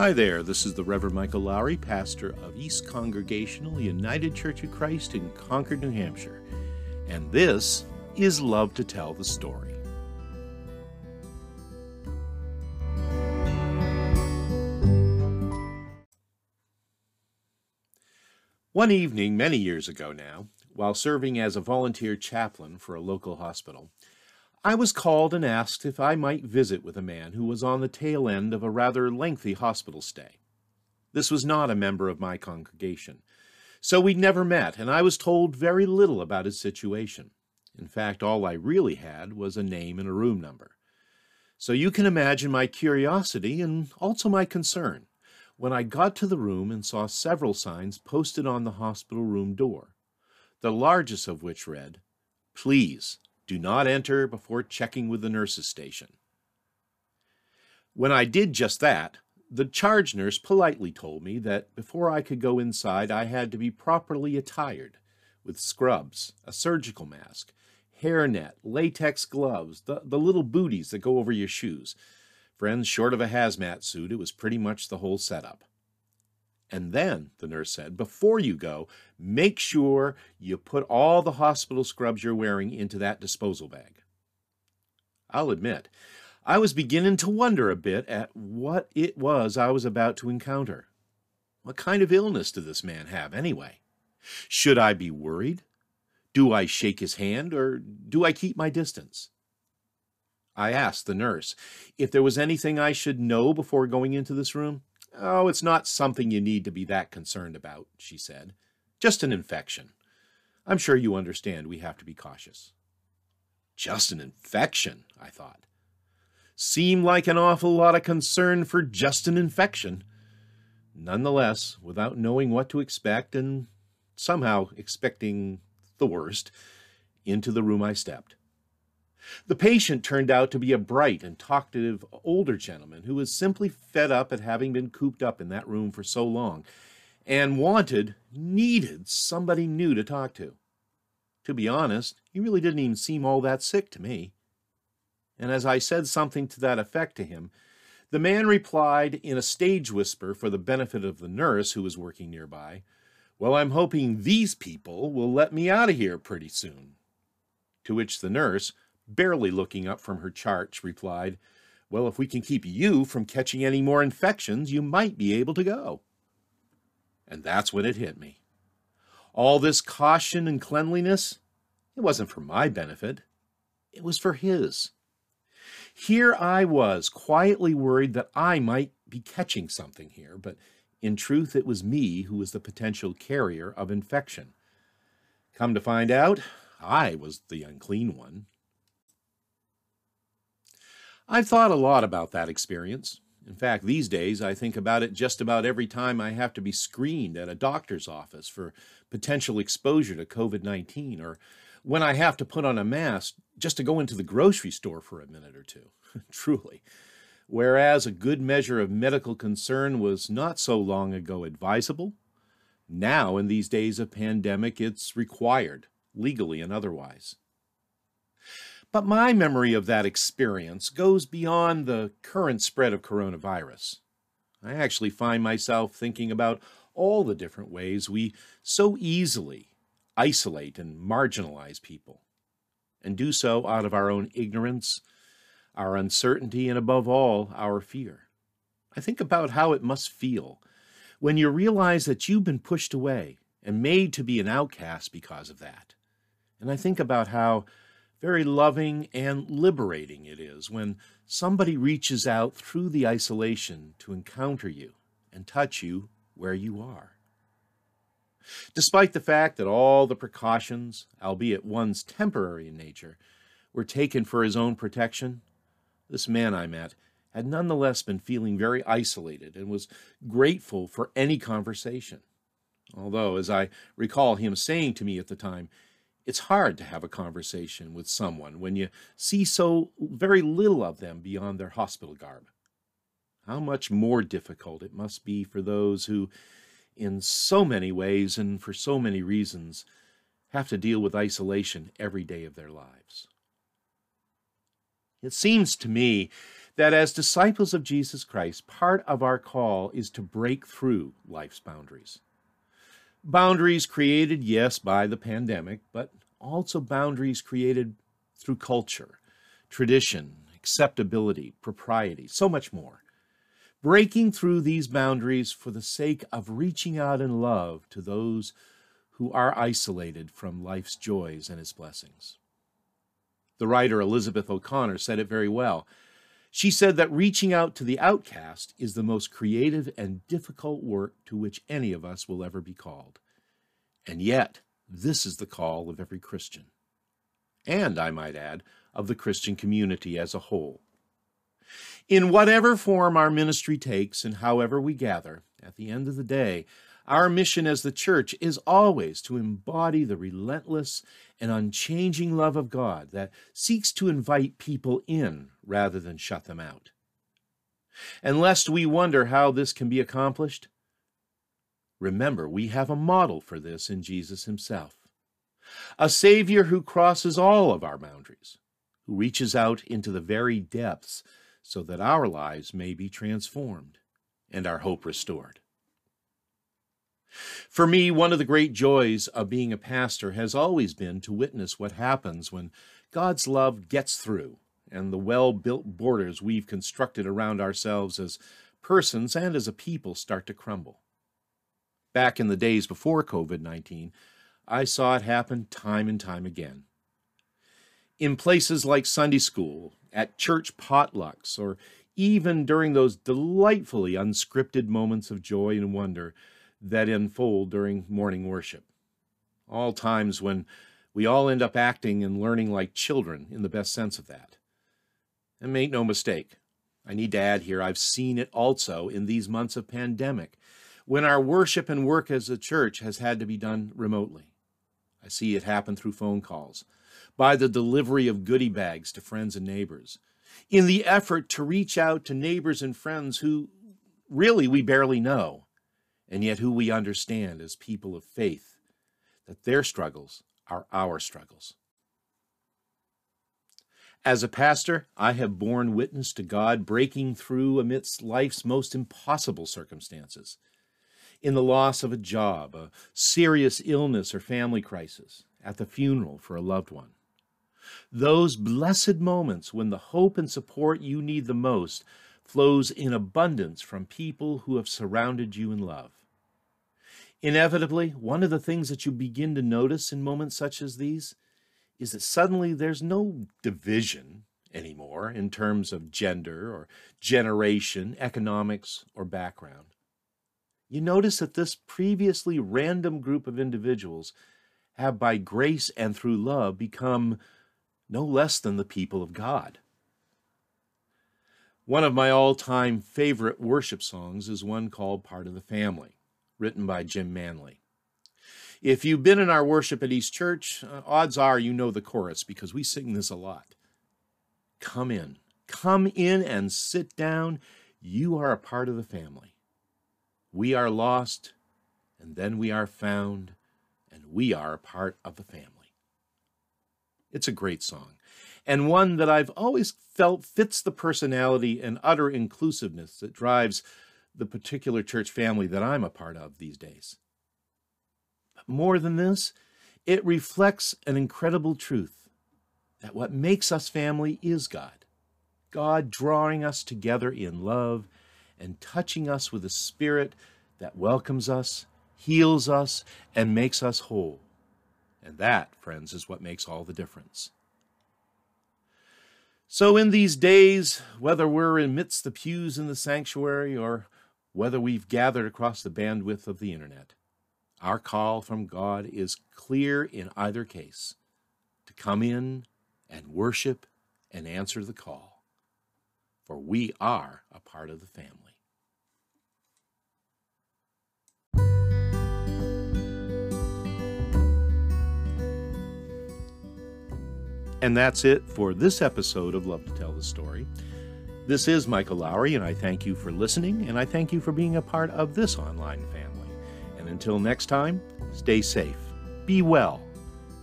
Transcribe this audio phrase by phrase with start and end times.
[0.00, 4.70] Hi there, this is the Reverend Michael Lowry, pastor of East Congregational United Church of
[4.70, 6.40] Christ in Concord, New Hampshire.
[7.08, 7.84] And this
[8.14, 9.74] is Love to Tell the Story.
[18.70, 23.34] One evening, many years ago now, while serving as a volunteer chaplain for a local
[23.34, 23.90] hospital,
[24.64, 27.80] I was called and asked if I might visit with a man who was on
[27.80, 30.38] the tail end of a rather lengthy hospital stay.
[31.12, 33.22] This was not a member of my congregation,
[33.80, 37.30] so we'd never met, and I was told very little about his situation.
[37.78, 40.72] In fact, all I really had was a name and a room number.
[41.56, 45.06] So you can imagine my curiosity and also my concern
[45.56, 49.54] when I got to the room and saw several signs posted on the hospital room
[49.54, 49.94] door,
[50.60, 52.00] the largest of which read,
[52.54, 56.12] Please do not enter before checking with the nurses' station.
[57.94, 59.16] When I did just that,
[59.50, 63.58] the charge nurse politely told me that before I could go inside, I had to
[63.58, 64.98] be properly attired
[65.44, 67.52] with scrubs, a surgical mask,
[68.02, 71.96] hairnet, latex gloves, the, the little booties that go over your shoes.
[72.56, 75.64] Friends, short of a hazmat suit, it was pretty much the whole setup.
[76.70, 78.88] And then, the nurse said, before you go,
[79.18, 84.02] make sure you put all the hospital scrubs you're wearing into that disposal bag.
[85.30, 85.88] I'll admit,
[86.44, 90.30] I was beginning to wonder a bit at what it was I was about to
[90.30, 90.88] encounter.
[91.62, 93.80] What kind of illness did this man have, anyway?
[94.48, 95.62] Should I be worried?
[96.34, 99.30] Do I shake his hand, or do I keep my distance?
[100.54, 101.54] I asked the nurse
[101.98, 104.82] if there was anything I should know before going into this room.
[105.16, 108.54] Oh, it's not something you need to be that concerned about, she said.
[109.00, 109.90] Just an infection.
[110.66, 112.72] I'm sure you understand we have to be cautious.
[113.76, 115.60] Just an infection, I thought.
[116.56, 120.04] Seemed like an awful lot of concern for just an infection.
[120.94, 123.68] Nonetheless, without knowing what to expect and
[124.16, 125.60] somehow expecting
[125.98, 126.50] the worst,
[127.24, 128.34] into the room I stepped.
[129.46, 133.68] The patient turned out to be a bright and talkative older gentleman who was simply
[133.68, 136.64] fed up at having been cooped up in that room for so long
[137.26, 140.54] and wanted, needed somebody new to talk to.
[141.44, 144.32] To be honest, he really didn't even seem all that sick to me.
[145.38, 147.50] And as I said something to that effect to him,
[148.10, 151.98] the man replied in a stage whisper for the benefit of the nurse who was
[151.98, 152.82] working nearby,
[153.38, 156.94] Well, I'm hoping these people will let me out of here pretty soon.
[157.84, 158.72] To which the nurse,
[159.08, 161.38] barely looking up from her charts, replied,
[161.90, 165.54] Well, if we can keep you from catching any more infections, you might be able
[165.54, 166.02] to go.
[167.26, 168.40] And that's when it hit me.
[169.32, 171.38] All this caution and cleanliness,
[171.96, 173.22] it wasn't for my benefit,
[173.92, 174.92] it was for his.
[175.94, 180.56] Here I was, quietly worried that I might be catching something here, but
[181.00, 184.54] in truth, it was me who was the potential carrier of infection.
[185.54, 186.40] Come to find out,
[186.80, 188.46] I was the unclean one.
[191.30, 193.20] I've thought a lot about that experience.
[193.46, 196.62] In fact, these days I think about it just about every time I have to
[196.62, 198.72] be screened at a doctor's office for
[199.10, 201.38] potential exposure to COVID 19, or
[201.82, 205.02] when I have to put on a mask just to go into the grocery store
[205.02, 205.90] for a minute or two.
[206.30, 206.82] Truly.
[207.46, 212.14] Whereas a good measure of medical concern was not so long ago advisable,
[212.88, 217.36] now in these days of pandemic it's required, legally and otherwise.
[218.90, 223.96] But my memory of that experience goes beyond the current spread of coronavirus.
[224.62, 226.60] I actually find myself thinking about
[226.94, 229.68] all the different ways we so easily
[230.16, 232.22] isolate and marginalize people,
[233.02, 235.00] and do so out of our own ignorance,
[235.76, 238.22] our uncertainty, and above all, our fear.
[238.96, 240.60] I think about how it must feel
[241.20, 245.50] when you realize that you've been pushed away and made to be an outcast because
[245.50, 245.94] of that.
[246.60, 247.64] And I think about how
[248.20, 250.96] very loving and liberating it is when
[251.26, 254.92] somebody reaches out through the isolation to encounter you
[255.32, 257.12] and touch you where you are.
[258.74, 263.18] Despite the fact that all the precautions, albeit ones temporary in nature,
[263.72, 265.42] were taken for his own protection,
[266.08, 266.94] this man I met
[267.34, 269.86] had nonetheless been feeling very isolated and was
[270.26, 272.20] grateful for any conversation.
[272.96, 275.68] Although, as I recall him saying to me at the time,
[276.28, 281.00] it's hard to have a conversation with someone when you see so very little of
[281.00, 282.50] them beyond their hospital garb.
[283.46, 286.28] How much more difficult it must be for those who,
[286.94, 289.86] in so many ways and for so many reasons,
[290.50, 293.26] have to deal with isolation every day of their lives.
[295.22, 296.28] It seems to me
[296.76, 301.58] that as disciples of Jesus Christ, part of our call is to break through life's
[301.58, 302.18] boundaries.
[303.30, 307.94] Boundaries created, yes, by the pandemic, but also boundaries created
[308.34, 309.18] through culture,
[309.68, 313.02] tradition, acceptability, propriety, so much more.
[313.82, 318.54] Breaking through these boundaries for the sake of reaching out in love to those
[319.10, 322.38] who are isolated from life's joys and its blessings.
[323.58, 325.86] The writer Elizabeth O'Connor said it very well.
[326.58, 331.14] She said that reaching out to the outcast is the most creative and difficult work
[331.26, 333.20] to which any of us will ever be called.
[334.08, 334.58] And yet,
[334.88, 336.64] this is the call of every Christian.
[337.64, 340.80] And, I might add, of the Christian community as a whole.
[342.08, 346.24] In whatever form our ministry takes and however we gather, at the end of the
[346.24, 346.66] day,
[347.08, 351.02] our mission as the church is always to embody the relentless
[351.40, 356.60] and unchanging love of God that seeks to invite people in rather than shut them
[356.60, 356.90] out.
[358.22, 360.68] And lest we wonder how this can be accomplished,
[361.98, 364.94] remember we have a model for this in Jesus himself.
[365.98, 368.58] A Savior who crosses all of our boundaries,
[369.06, 371.22] who reaches out into the very depths
[371.62, 373.98] so that our lives may be transformed
[374.50, 375.60] and our hope restored.
[377.68, 381.32] For me, one of the great joys of being a pastor has always been to
[381.32, 382.70] witness what happens when
[383.10, 384.58] God's love gets through
[384.90, 388.38] and the well built borders we've constructed around ourselves as
[388.82, 391.00] persons and as a people start to crumble.
[392.14, 394.12] Back in the days before COVID 19,
[394.66, 396.84] I saw it happen time and time again.
[398.18, 401.76] In places like Sunday school, at church potlucks, or
[402.16, 406.34] even during those delightfully unscripted moments of joy and wonder
[406.80, 408.84] that unfold during morning worship.
[409.68, 410.66] All times when
[411.12, 414.56] we all end up acting and learning like children in the best sense of that.
[415.60, 416.58] And make no mistake,
[417.04, 420.58] I need to add here, I've seen it also in these months of pandemic,
[421.06, 424.44] when our worship and work as a church has had to be done remotely.
[425.24, 426.84] I see it happen through phone calls,
[427.36, 430.18] by the delivery of goodie bags to friends and neighbors,
[430.70, 433.68] in the effort to reach out to neighbors and friends who
[434.28, 435.64] really we barely know,
[436.28, 438.76] and yet who we understand as people of faith,
[439.46, 441.74] that their struggles are our struggles.
[444.24, 449.64] As a pastor, I have borne witness to God breaking through amidst life's most impossible
[449.64, 450.58] circumstances.
[451.40, 456.38] In the loss of a job, a serious illness or family crisis, at the funeral
[456.38, 457.10] for a loved one.
[458.12, 462.04] Those blessed moments when the hope and support you need the most
[462.44, 466.17] flows in abundance from people who have surrounded you in love.
[467.40, 471.36] Inevitably, one of the things that you begin to notice in moments such as these
[471.98, 474.44] is that suddenly there's no division
[474.74, 476.88] anymore in terms of gender or
[477.20, 479.86] generation, economics, or background.
[480.88, 484.32] You notice that this previously random group of individuals
[484.94, 487.38] have, by grace and through love, become
[488.08, 489.78] no less than the people of God.
[491.84, 496.17] One of my all time favorite worship songs is one called Part of the Family,
[496.58, 497.80] written by Jim Manley.
[498.80, 502.00] If you've been in our worship at East Church, uh, odds are you know the
[502.00, 503.74] chorus because we sing this a lot.
[504.80, 507.58] Come in, come in and sit down.
[508.00, 509.54] You are a part of the family.
[510.52, 511.54] We are lost,
[512.20, 513.52] and then we are found,
[514.12, 515.66] and we are a part of the family.
[517.32, 518.12] It's a great song,
[518.64, 523.82] and one that I've always felt fits the personality and utter inclusiveness that drives
[524.38, 527.16] the particular church family that I'm a part of these days.
[528.54, 529.52] But More than this,
[530.06, 532.28] it reflects an incredible truth
[533.00, 535.04] that what makes us family is God.
[535.70, 538.06] God drawing us together in love
[538.58, 540.34] and touching us with a spirit
[540.78, 543.04] that welcomes us, heals us,
[543.34, 544.40] and makes us whole.
[545.22, 547.50] And that, friends, is what makes all the difference.
[549.66, 554.06] So, in these days, whether we're amidst the pews in the sanctuary or
[554.58, 557.14] whether we've gathered across the bandwidth of the internet,
[557.80, 561.14] our call from God is clear in either case
[561.86, 562.64] to come in
[563.08, 563.86] and worship
[564.32, 565.44] and answer the call,
[566.44, 568.32] for we are a part of the family.
[577.80, 580.66] And that's it for this episode of Love to Tell the Story.
[581.48, 584.52] This is Michael Lowry, and I thank you for listening, and I thank you for
[584.52, 586.50] being a part of this online family.
[586.98, 588.02] And until next time,
[588.32, 588.98] stay safe,
[589.46, 590.02] be well,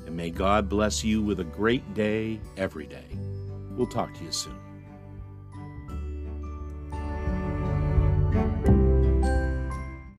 [0.06, 3.18] and may God bless you with a great day every day.
[3.72, 4.65] We'll talk to you soon.